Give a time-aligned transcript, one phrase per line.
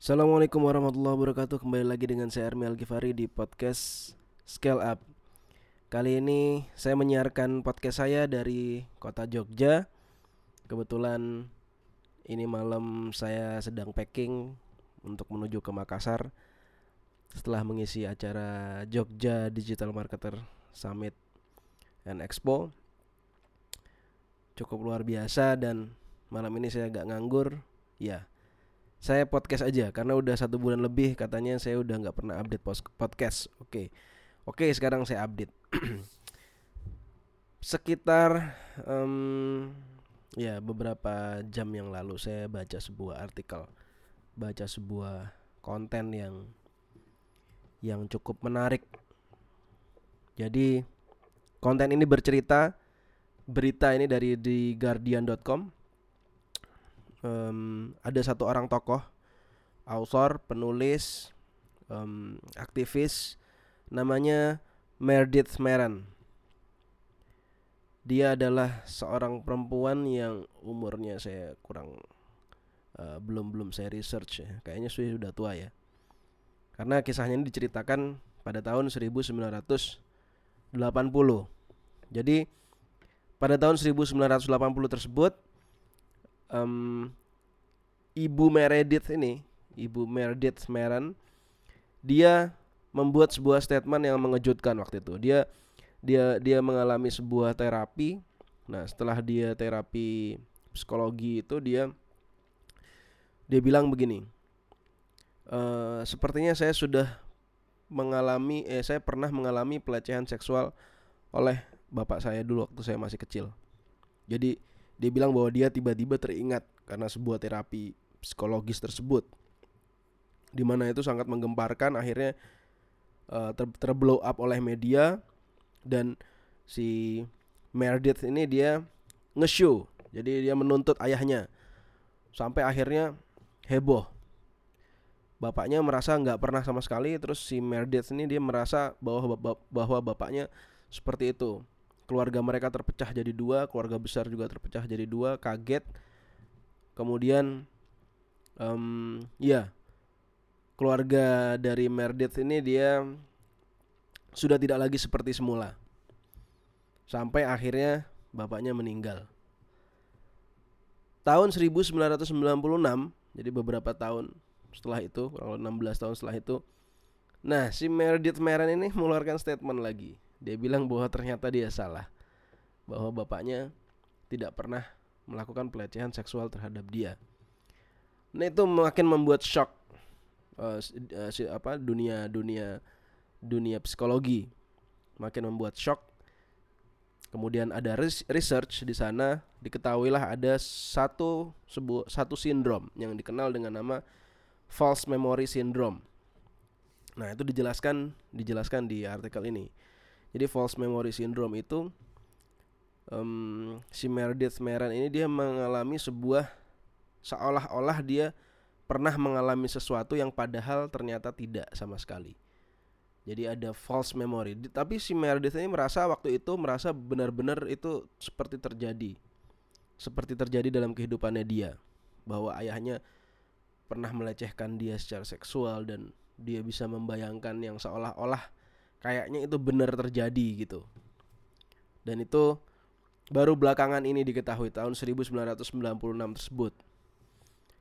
[0.00, 1.60] Assalamualaikum warahmatullahi wabarakatuh.
[1.60, 4.16] Kembali lagi dengan saya Armi Al-Ghifari di podcast
[4.48, 5.04] Scale Up.
[5.92, 9.92] Kali ini saya menyiarkan podcast saya dari kota Jogja.
[10.64, 11.52] Kebetulan
[12.24, 14.56] ini malam saya sedang packing
[15.04, 16.32] untuk menuju ke Makassar
[17.36, 20.40] Setelah mengisi acara Jogja Digital Marketer
[20.72, 21.12] Summit
[22.08, 22.72] and Expo.
[24.56, 25.92] Cukup luar biasa dan
[26.32, 27.60] malam ini saya agak nganggur.
[28.00, 28.24] Ya,
[29.00, 32.60] saya podcast aja karena udah satu bulan lebih katanya saya udah nggak pernah update
[33.00, 33.48] podcast.
[33.56, 33.88] Oke,
[34.44, 35.48] oke sekarang saya update.
[37.64, 39.72] Sekitar um,
[40.36, 43.64] ya beberapa jam yang lalu saya baca sebuah artikel,
[44.36, 45.32] baca sebuah
[45.64, 46.34] konten yang
[47.80, 48.84] yang cukup menarik.
[50.36, 50.84] Jadi
[51.56, 52.76] konten ini bercerita
[53.48, 55.79] berita ini dari di guardian.com
[57.24, 59.00] um, ada satu orang tokoh,
[59.88, 61.32] author, penulis,
[61.88, 63.36] um, aktivis,
[63.88, 64.62] namanya
[65.00, 66.08] Meredith Meran.
[68.04, 72.00] Dia adalah seorang perempuan yang umurnya saya kurang
[72.96, 75.68] uh, belum belum saya research ya, kayaknya sudah tua ya.
[76.80, 79.36] Karena kisahnya ini diceritakan pada tahun 1980.
[82.10, 82.36] Jadi
[83.36, 84.48] pada tahun 1980
[84.88, 85.32] tersebut
[86.50, 87.08] um,
[88.14, 89.42] ibu Meredith ini,
[89.78, 91.14] ibu Meredith Meran,
[92.02, 92.52] dia
[92.90, 95.14] membuat sebuah statement yang mengejutkan waktu itu.
[95.18, 95.46] Dia
[96.02, 98.18] dia dia mengalami sebuah terapi.
[98.66, 100.38] Nah, setelah dia terapi
[100.74, 101.90] psikologi itu dia
[103.50, 104.22] dia bilang begini.
[105.50, 105.60] E,
[106.06, 107.06] sepertinya saya sudah
[107.90, 110.70] mengalami eh saya pernah mengalami pelecehan seksual
[111.34, 111.58] oleh
[111.90, 113.46] bapak saya dulu waktu saya masih kecil.
[114.30, 114.62] Jadi
[115.00, 119.24] dia bilang bahwa dia tiba-tiba teringat karena sebuah terapi psikologis tersebut.
[120.52, 122.36] Di mana itu sangat menggemparkan akhirnya
[123.32, 125.16] uh, ter terblow up oleh media
[125.80, 126.20] dan
[126.68, 127.24] si
[127.72, 128.84] Meredith ini dia
[129.32, 129.88] nge-show.
[130.12, 131.48] Jadi dia menuntut ayahnya.
[132.36, 133.16] Sampai akhirnya
[133.72, 134.04] heboh.
[135.40, 139.40] Bapaknya merasa nggak pernah sama sekali terus si Meredith ini dia merasa bahwa
[139.72, 140.52] bahwa bapaknya
[140.92, 141.64] seperti itu
[142.10, 145.86] keluarga mereka terpecah jadi dua, keluarga besar juga terpecah jadi dua, kaget.
[146.98, 147.62] Kemudian,
[148.58, 149.70] um, ya,
[150.74, 153.06] keluarga dari Meredith ini dia
[154.34, 155.78] sudah tidak lagi seperti semula.
[157.06, 159.30] Sampai akhirnya bapaknya meninggal.
[161.22, 161.94] Tahun 1996,
[163.38, 164.34] jadi beberapa tahun
[164.74, 166.58] setelah itu, kurang 16 tahun setelah itu,
[167.38, 172.08] nah si Meredith Meran ini mengeluarkan statement lagi dia bilang bahwa ternyata dia salah.
[172.88, 173.70] Bahwa bapaknya
[174.32, 174.82] tidak pernah
[175.28, 177.14] melakukan pelecehan seksual terhadap dia.
[178.32, 179.70] Nah itu makin membuat shock
[180.58, 180.78] uh,
[181.30, 182.78] si, apa dunia dunia
[183.38, 184.50] dunia psikologi
[185.20, 186.02] makin membuat shock.
[187.30, 187.94] Kemudian ada
[188.26, 194.02] research di sana diketahuilah ada satu sebuah satu sindrom yang dikenal dengan nama
[194.66, 196.02] false memory syndrome.
[197.14, 199.70] Nah, itu dijelaskan dijelaskan di artikel ini.
[200.30, 201.90] Jadi false memory syndrome itu
[203.10, 206.46] um, si Meredith Meran ini dia mengalami sebuah
[207.20, 208.32] seolah-olah dia
[208.86, 212.34] pernah mengalami sesuatu yang padahal ternyata tidak sama sekali.
[213.28, 214.58] Jadi ada false memory.
[214.72, 219.14] Tapi si Meredith ini merasa waktu itu merasa benar-benar itu seperti terjadi.
[220.00, 221.76] Seperti terjadi dalam kehidupannya dia
[222.24, 223.04] bahwa ayahnya
[223.86, 228.40] pernah melecehkan dia secara seksual dan dia bisa membayangkan yang seolah-olah
[229.00, 230.80] kayaknya itu benar terjadi gitu.
[232.04, 232.56] Dan itu
[233.32, 236.72] baru belakangan ini diketahui tahun 1996 tersebut.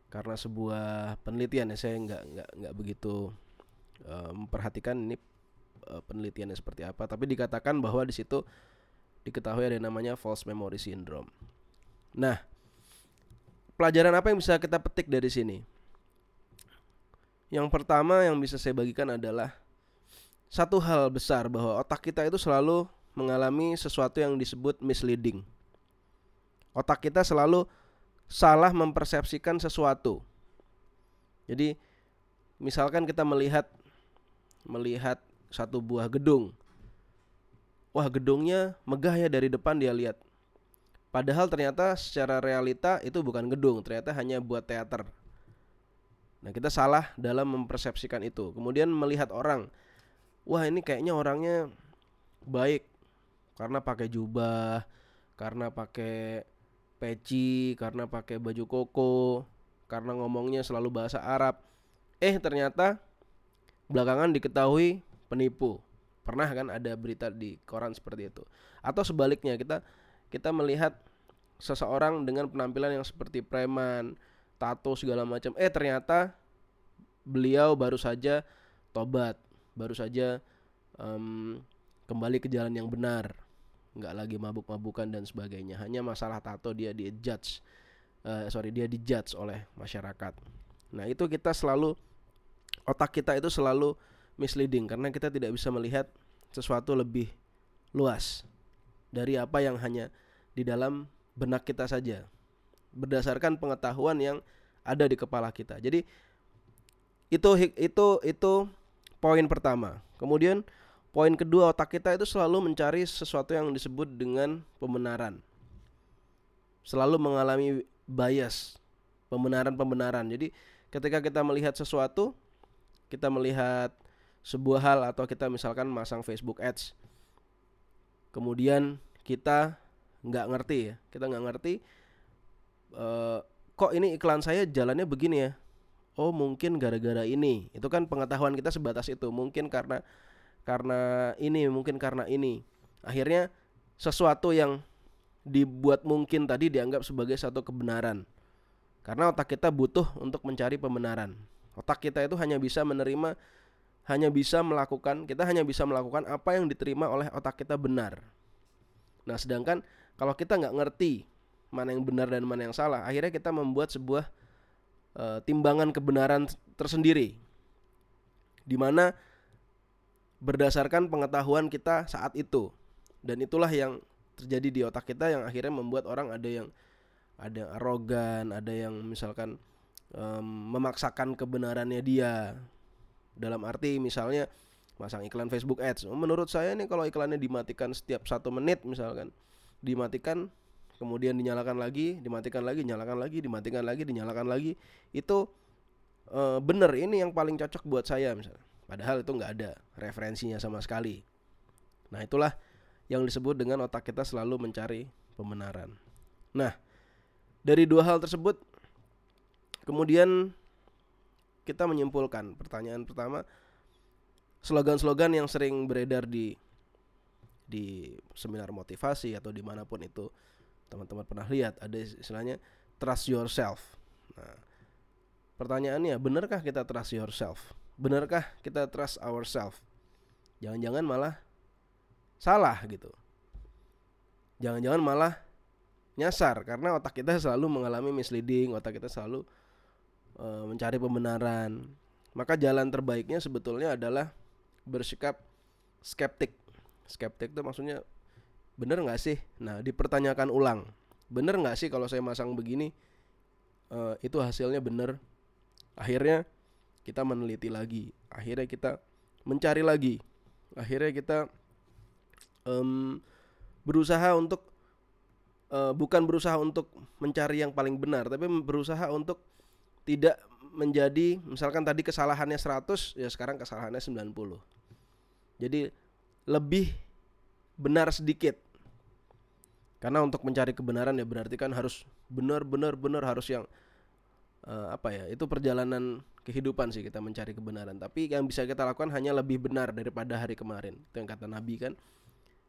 [0.10, 3.30] Karena sebuah penelitian ya saya nggak nggak nggak begitu
[4.10, 5.16] uh, memperhatikan ini
[5.86, 8.42] uh, penelitiannya seperti apa, tapi dikatakan bahwa di situ
[9.22, 11.30] diketahui ada namanya false memory syndrome.
[12.18, 12.42] Nah,
[13.78, 15.62] pelajaran apa yang bisa kita petik dari sini?
[17.50, 19.58] Yang pertama yang bisa saya bagikan adalah
[20.50, 25.46] satu hal besar bahwa otak kita itu selalu mengalami sesuatu yang disebut misleading.
[26.74, 27.70] Otak kita selalu
[28.26, 30.26] salah mempersepsikan sesuatu.
[31.46, 31.78] Jadi
[32.62, 33.70] misalkan kita melihat
[34.66, 35.18] melihat
[35.50, 36.54] satu buah gedung.
[37.90, 40.18] Wah, gedungnya megah ya dari depan dia lihat.
[41.10, 45.10] Padahal ternyata secara realita itu bukan gedung, ternyata hanya buat teater.
[46.46, 48.54] Nah, kita salah dalam mempersepsikan itu.
[48.54, 49.74] Kemudian melihat orang,
[50.50, 51.70] wah ini kayaknya orangnya
[52.42, 52.90] baik
[53.54, 54.82] karena pakai jubah,
[55.38, 56.42] karena pakai
[56.98, 59.46] peci, karena pakai baju koko,
[59.86, 61.62] karena ngomongnya selalu bahasa Arab.
[62.18, 62.98] Eh ternyata
[63.92, 65.78] belakangan diketahui penipu.
[66.24, 68.44] Pernah kan ada berita di koran seperti itu.
[68.82, 69.84] Atau sebaliknya kita
[70.32, 70.96] kita melihat
[71.60, 74.16] seseorang dengan penampilan yang seperti preman,
[74.56, 75.52] tato segala macam.
[75.60, 76.32] Eh ternyata
[77.28, 78.48] beliau baru saja
[78.96, 79.36] tobat,
[79.74, 80.42] baru saja
[80.98, 81.60] um,
[82.10, 83.34] kembali ke jalan yang benar,
[83.94, 85.78] nggak lagi mabuk-mabukan dan sebagainya.
[85.82, 87.62] Hanya masalah tato dia di judge,
[88.26, 90.34] uh, sorry dia dijudge oleh masyarakat.
[90.94, 91.94] Nah itu kita selalu
[92.86, 93.94] otak kita itu selalu
[94.40, 96.10] misleading karena kita tidak bisa melihat
[96.50, 97.30] sesuatu lebih
[97.94, 98.42] luas
[99.14, 100.10] dari apa yang hanya
[100.54, 101.06] di dalam
[101.38, 102.26] benak kita saja
[102.94, 104.38] berdasarkan pengetahuan yang
[104.82, 105.78] ada di kepala kita.
[105.78, 106.02] Jadi
[107.30, 108.54] itu itu itu
[109.20, 110.04] poin pertama.
[110.20, 110.64] Kemudian
[111.16, 115.40] poin kedua otak kita itu selalu mencari sesuatu yang disebut dengan pembenaran.
[116.84, 118.80] Selalu mengalami bias,
[119.32, 120.26] pembenaran-pembenaran.
[120.28, 120.50] Jadi
[120.90, 122.34] ketika kita melihat sesuatu,
[123.08, 123.94] kita melihat
[124.42, 126.96] sebuah hal atau kita misalkan masang Facebook Ads
[128.30, 129.78] kemudian kita
[130.22, 131.74] nggak ngerti ya kita nggak ngerti
[132.96, 133.42] uh,
[133.74, 135.52] kok ini iklan saya jalannya begini ya
[136.20, 137.72] oh mungkin gara-gara ini.
[137.72, 139.32] Itu kan pengetahuan kita sebatas itu.
[139.32, 140.04] Mungkin karena
[140.68, 142.68] karena ini mungkin karena ini.
[143.00, 143.48] Akhirnya
[143.96, 144.84] sesuatu yang
[145.48, 148.28] dibuat mungkin tadi dianggap sebagai satu kebenaran.
[149.08, 151.40] Karena otak kita butuh untuk mencari pembenaran.
[151.80, 153.40] Otak kita itu hanya bisa menerima
[154.10, 158.20] hanya bisa melakukan kita hanya bisa melakukan apa yang diterima oleh otak kita benar.
[159.24, 159.80] Nah, sedangkan
[160.20, 161.24] kalau kita nggak ngerti
[161.70, 164.28] mana yang benar dan mana yang salah, akhirnya kita membuat sebuah
[165.20, 166.48] e, timbangan kebenaran
[166.80, 167.36] tersendiri,
[168.64, 169.12] di mana
[170.40, 172.72] berdasarkan pengetahuan kita saat itu,
[173.20, 174.00] dan itulah yang
[174.40, 176.72] terjadi di otak kita yang akhirnya membuat orang ada yang
[177.36, 179.60] ada yang arogan, ada yang misalkan
[180.16, 180.44] um,
[180.76, 182.56] memaksakan kebenarannya dia
[183.36, 184.48] dalam arti misalnya
[185.00, 186.08] masang iklan Facebook Ads.
[186.08, 189.32] Menurut saya nih kalau iklannya dimatikan setiap satu menit misalkan,
[189.84, 190.52] dimatikan
[191.00, 194.76] kemudian dinyalakan lagi, dimatikan lagi, nyalakan lagi, dimatikan lagi, dinyalakan lagi,
[195.16, 195.48] itu
[196.28, 198.62] e, bener ini yang paling cocok buat saya misalnya.
[198.84, 201.24] Padahal itu nggak ada referensinya sama sekali.
[202.12, 202.52] Nah itulah
[203.08, 205.08] yang disebut dengan otak kita selalu mencari
[205.40, 205.96] pembenaran.
[206.52, 206.76] Nah
[207.64, 208.60] dari dua hal tersebut,
[209.88, 210.52] kemudian
[211.64, 213.48] kita menyimpulkan pertanyaan pertama
[214.60, 216.58] slogan-slogan yang sering beredar di
[217.70, 220.26] di seminar motivasi atau di mana pun itu
[220.90, 222.58] teman-teman pernah lihat ada istilahnya
[222.98, 223.80] trust yourself.
[224.36, 224.58] Nah,
[225.62, 227.72] pertanyaannya benarkah kita trust yourself?
[227.96, 229.78] Benarkah kita trust ourselves?
[230.60, 231.36] Jangan-jangan malah
[232.42, 233.14] salah gitu.
[234.60, 235.34] Jangan-jangan malah
[236.20, 239.48] nyasar karena otak kita selalu mengalami misleading, otak kita selalu
[240.40, 241.84] Eh, mencari pembenaran.
[242.32, 244.32] Maka jalan terbaiknya sebetulnya adalah
[244.88, 245.36] bersikap
[246.00, 246.56] skeptik.
[247.12, 248.00] Skeptik itu maksudnya
[248.80, 249.36] bener nggak sih?
[249.60, 250.88] Nah dipertanyakan ulang.
[251.28, 252.96] Bener nggak sih kalau saya masang begini?
[253.92, 255.20] Uh, itu hasilnya bener.
[256.00, 256.48] Akhirnya
[257.04, 258.16] kita meneliti lagi.
[258.32, 259.04] Akhirnya kita
[259.44, 260.24] mencari lagi.
[260.80, 261.38] Akhirnya kita
[262.64, 263.20] um,
[263.84, 264.70] berusaha untuk
[265.74, 266.88] uh, bukan berusaha untuk
[267.20, 269.44] mencari yang paling benar, tapi berusaha untuk
[270.08, 270.40] tidak
[270.70, 274.32] menjadi misalkan tadi kesalahannya 100 ya sekarang kesalahannya 90.
[275.60, 275.90] Jadi
[276.48, 276.94] lebih
[277.76, 278.69] benar sedikit.
[280.00, 283.68] Karena untuk mencari kebenaran ya berarti kan harus benar-benar benar harus yang
[284.64, 285.24] uh, apa ya?
[285.28, 288.00] Itu perjalanan kehidupan sih kita mencari kebenaran.
[288.00, 290.96] Tapi yang bisa kita lakukan hanya lebih benar daripada hari kemarin.
[291.12, 291.94] Itu yang kata Nabi kan.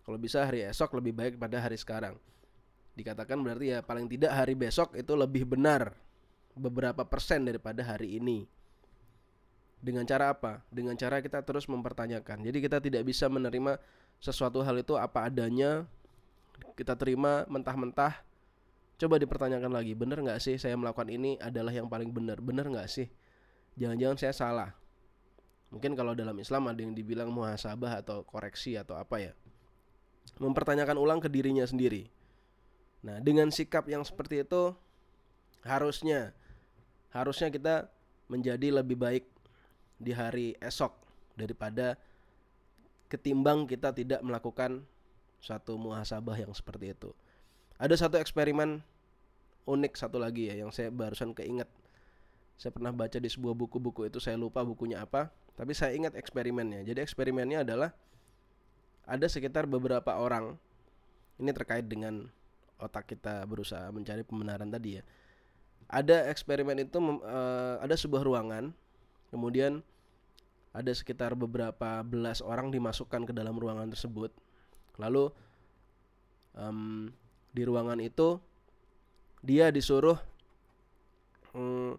[0.03, 2.19] Kalau bisa hari esok lebih baik pada hari sekarang.
[2.99, 5.95] Dikatakan berarti ya paling tidak hari besok itu lebih benar
[6.59, 8.45] beberapa persen daripada hari ini.
[9.81, 10.61] Dengan cara apa?
[10.69, 12.45] Dengan cara kita terus mempertanyakan.
[12.45, 13.81] Jadi kita tidak bisa menerima
[14.21, 15.89] sesuatu hal itu apa adanya.
[16.75, 18.23] Kita terima mentah-mentah.
[19.01, 22.37] Coba dipertanyakan lagi, benar nggak sih saya melakukan ini adalah yang paling benar?
[22.45, 23.09] Benar nggak sih?
[23.81, 24.71] Jangan-jangan saya salah.
[25.73, 29.33] Mungkin kalau dalam Islam ada yang dibilang muhasabah atau koreksi atau apa ya.
[30.37, 32.11] Mempertanyakan ulang ke dirinya sendiri.
[33.01, 34.77] Nah, dengan sikap yang seperti itu
[35.65, 36.37] harusnya
[37.13, 37.89] harusnya kita
[38.29, 39.25] menjadi lebih baik
[40.01, 40.93] di hari esok
[41.37, 41.97] daripada
[43.11, 44.85] ketimbang kita tidak melakukan
[45.41, 47.11] satu muhasabah yang seperti itu.
[47.81, 48.85] Ada satu eksperimen
[49.65, 51.69] unik satu lagi ya yang saya barusan keinget.
[52.61, 56.85] Saya pernah baca di sebuah buku-buku itu saya lupa bukunya apa, tapi saya ingat eksperimennya.
[56.85, 57.97] Jadi eksperimennya adalah
[59.09, 60.61] ada sekitar beberapa orang
[61.41, 62.29] ini terkait dengan
[62.77, 65.05] otak kita berusaha mencari pembenaran tadi ya
[65.91, 68.71] ada eksperimen itu uh, ada sebuah ruangan
[69.35, 69.83] kemudian
[70.71, 74.31] ada sekitar beberapa belas orang dimasukkan ke dalam ruangan tersebut
[74.97, 75.31] lalu
[76.57, 77.11] um,
[77.51, 78.39] di ruangan itu
[79.45, 80.19] dia disuruh
[81.55, 81.95] um,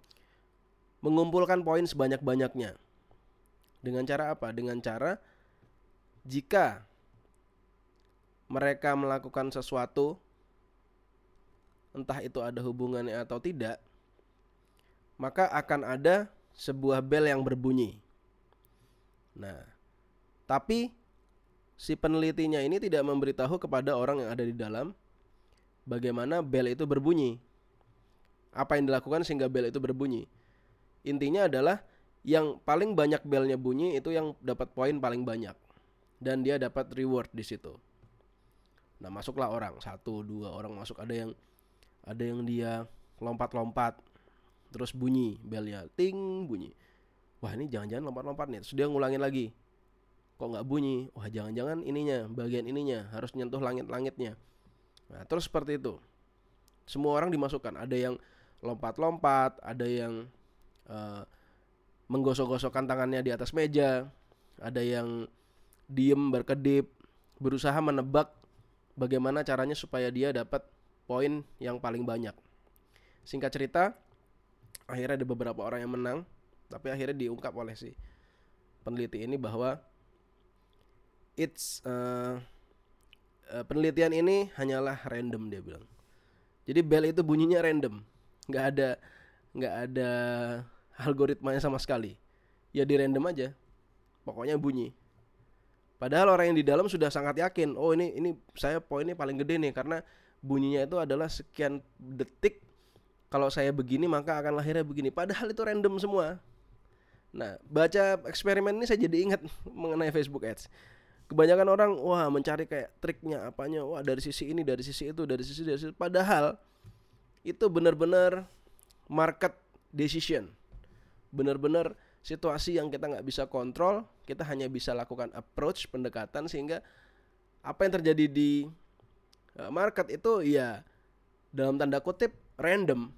[1.02, 2.78] mengumpulkan poin sebanyak-banyaknya
[3.82, 5.18] dengan cara apa dengan cara
[6.22, 6.86] jika
[8.52, 10.20] mereka melakukan sesuatu
[11.92, 13.80] entah itu ada hubungannya atau tidak,
[15.20, 18.00] maka akan ada sebuah bel yang berbunyi.
[19.36, 19.64] Nah,
[20.48, 20.92] tapi
[21.82, 24.94] si penelitinya ini tidak memberitahu kepada orang yang ada di dalam
[25.90, 27.42] bagaimana bel itu berbunyi.
[28.54, 30.30] Apa yang dilakukan sehingga bel itu berbunyi?
[31.02, 31.82] Intinya adalah
[32.22, 35.58] yang paling banyak belnya bunyi itu yang dapat poin paling banyak.
[36.22, 37.74] Dan dia dapat reward di situ.
[39.02, 39.82] Nah masuklah orang.
[39.82, 41.02] Satu dua orang masuk.
[41.02, 41.32] Ada yang
[42.06, 42.86] ada yang dia
[43.18, 43.98] lompat-lompat
[44.70, 45.90] terus bunyi belnya.
[45.98, 46.78] Ting bunyi.
[47.42, 48.62] Wah ini jangan-jangan lompat-lompat nih.
[48.62, 49.50] Terus dia ngulangin lagi
[50.42, 51.14] kok nggak bunyi?
[51.14, 54.34] Wah jangan-jangan ininya bagian ininya harus nyentuh langit-langitnya.
[55.14, 56.02] Nah terus seperti itu.
[56.90, 57.78] Semua orang dimasukkan.
[57.78, 58.16] Ada yang
[58.66, 60.26] lompat-lompat ada yang
[60.90, 61.22] uh,
[62.10, 64.10] menggosok-gosokkan tangannya di atas meja
[64.62, 65.26] ada yang
[65.90, 66.90] diem berkedip
[67.42, 68.30] berusaha menebak
[68.94, 70.62] bagaimana caranya supaya dia dapat
[71.10, 72.38] poin yang paling banyak.
[73.26, 73.84] Singkat cerita,
[74.86, 76.18] akhirnya ada beberapa orang yang menang,
[76.70, 77.98] tapi akhirnya diungkap oleh si
[78.86, 79.82] peneliti ini bahwa
[81.36, 82.40] it's uh,
[83.52, 85.86] uh, penelitian ini hanyalah random dia bilang.
[86.68, 88.06] Jadi bell itu bunyinya random,
[88.48, 88.90] nggak ada
[89.52, 90.10] nggak ada
[90.96, 92.16] algoritmanya sama sekali.
[92.72, 93.52] Ya di random aja,
[94.24, 94.96] pokoknya bunyi.
[96.00, 99.60] Padahal orang yang di dalam sudah sangat yakin, oh ini ini saya poinnya paling gede
[99.60, 100.02] nih karena
[100.42, 102.66] bunyinya itu adalah sekian detik
[103.32, 106.42] kalau saya begini maka akan lahirnya begini padahal itu random semua
[107.32, 109.42] nah baca eksperimen ini saya jadi ingat
[109.82, 110.68] mengenai Facebook Ads
[111.32, 115.42] kebanyakan orang wah mencari kayak triknya apanya wah dari sisi ini dari sisi itu dari
[115.48, 116.60] sisi dari sisi padahal
[117.48, 118.44] itu benar-benar
[119.08, 119.56] market
[119.90, 120.52] decision.
[121.32, 126.84] Benar-benar situasi yang kita nggak bisa kontrol kita hanya bisa lakukan approach pendekatan sehingga
[127.66, 128.52] apa yang terjadi di
[129.52, 130.80] Eh, market itu ya
[131.52, 133.12] dalam tanda kutip random.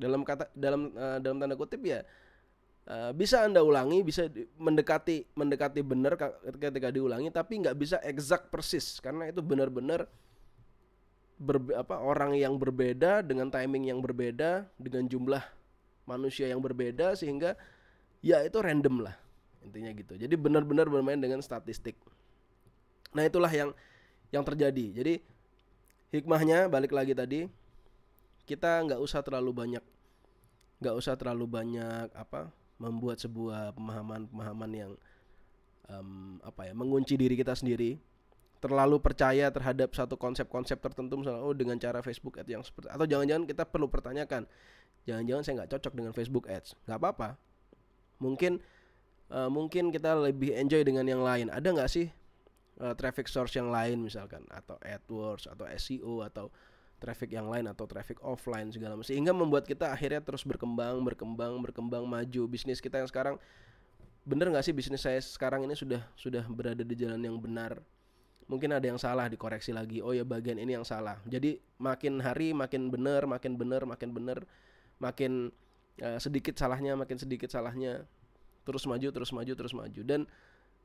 [0.00, 2.04] Dalam kata dalam uh, dalam tanda kutip ya
[2.90, 4.26] uh, bisa anda ulangi bisa
[4.58, 6.18] mendekati mendekati benar
[6.58, 10.10] ketika diulangi tapi nggak bisa exact persis karena itu benar-benar
[11.40, 15.40] berbe apa orang yang berbeda dengan timing yang berbeda dengan jumlah
[16.04, 17.56] manusia yang berbeda sehingga
[18.20, 19.16] ya itu random lah
[19.64, 20.16] intinya gitu.
[20.16, 21.96] Jadi benar-benar bermain dengan statistik.
[23.16, 23.72] Nah itulah yang
[24.28, 25.00] yang terjadi.
[25.00, 25.14] Jadi
[26.12, 27.46] hikmahnya balik lagi tadi
[28.44, 29.84] kita nggak usah terlalu banyak
[30.80, 32.50] nggak usah terlalu banyak apa
[32.80, 34.92] membuat sebuah pemahaman-pemahaman yang
[35.92, 38.00] um, apa ya mengunci diri kita sendiri.
[38.60, 43.08] Terlalu percaya terhadap satu konsep-konsep tertentu misalnya oh dengan cara Facebook Ads yang seperti atau
[43.08, 44.44] jangan-jangan kita perlu pertanyakan
[45.08, 46.76] jangan-jangan saya nggak cocok dengan Facebook Ads?
[46.84, 47.28] Nggak apa-apa.
[48.20, 48.60] Mungkin
[49.32, 51.48] uh, mungkin kita lebih enjoy dengan yang lain.
[51.48, 52.12] Ada nggak sih
[52.84, 54.44] uh, traffic source yang lain misalkan?
[54.52, 56.52] Atau AdWords atau SEO atau
[57.00, 59.08] traffic yang lain atau traffic offline segala macam.
[59.08, 62.42] Sehingga membuat kita akhirnya terus berkembang berkembang berkembang maju.
[62.46, 63.40] Bisnis kita yang sekarang
[64.28, 67.80] bener nggak sih bisnis saya sekarang ini sudah sudah berada di jalan yang benar?
[68.46, 70.04] Mungkin ada yang salah dikoreksi lagi.
[70.04, 71.16] Oh ya bagian ini yang salah.
[71.24, 74.38] Jadi makin hari makin bener makin bener makin bener
[75.00, 75.48] makin
[76.04, 78.04] uh, sedikit salahnya makin sedikit salahnya
[78.68, 80.00] terus maju terus maju terus maju.
[80.04, 80.28] Dan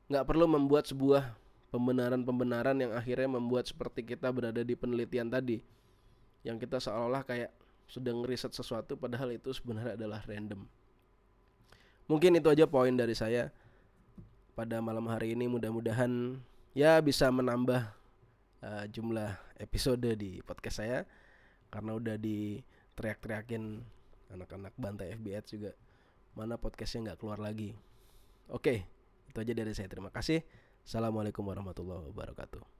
[0.08, 1.36] nggak perlu membuat sebuah
[1.74, 5.75] pembenaran-pembenaran yang akhirnya membuat seperti kita berada di penelitian tadi
[6.46, 7.50] yang kita seolah-olah kayak
[7.90, 10.62] sedang riset sesuatu padahal itu sebenarnya adalah random.
[12.06, 13.50] Mungkin itu aja poin dari saya
[14.54, 15.50] pada malam hari ini.
[15.50, 16.38] Mudah-mudahan
[16.70, 17.82] ya bisa menambah
[18.62, 21.02] uh, jumlah episode di podcast saya
[21.74, 22.62] karena udah di
[22.94, 23.82] teriak-teriakin
[24.30, 25.70] anak-anak bantai FBS juga
[26.38, 27.74] mana podcastnya nggak keluar lagi.
[28.46, 28.86] Oke
[29.26, 29.90] itu aja dari saya.
[29.90, 30.46] Terima kasih.
[30.86, 32.75] Assalamualaikum warahmatullahi wabarakatuh.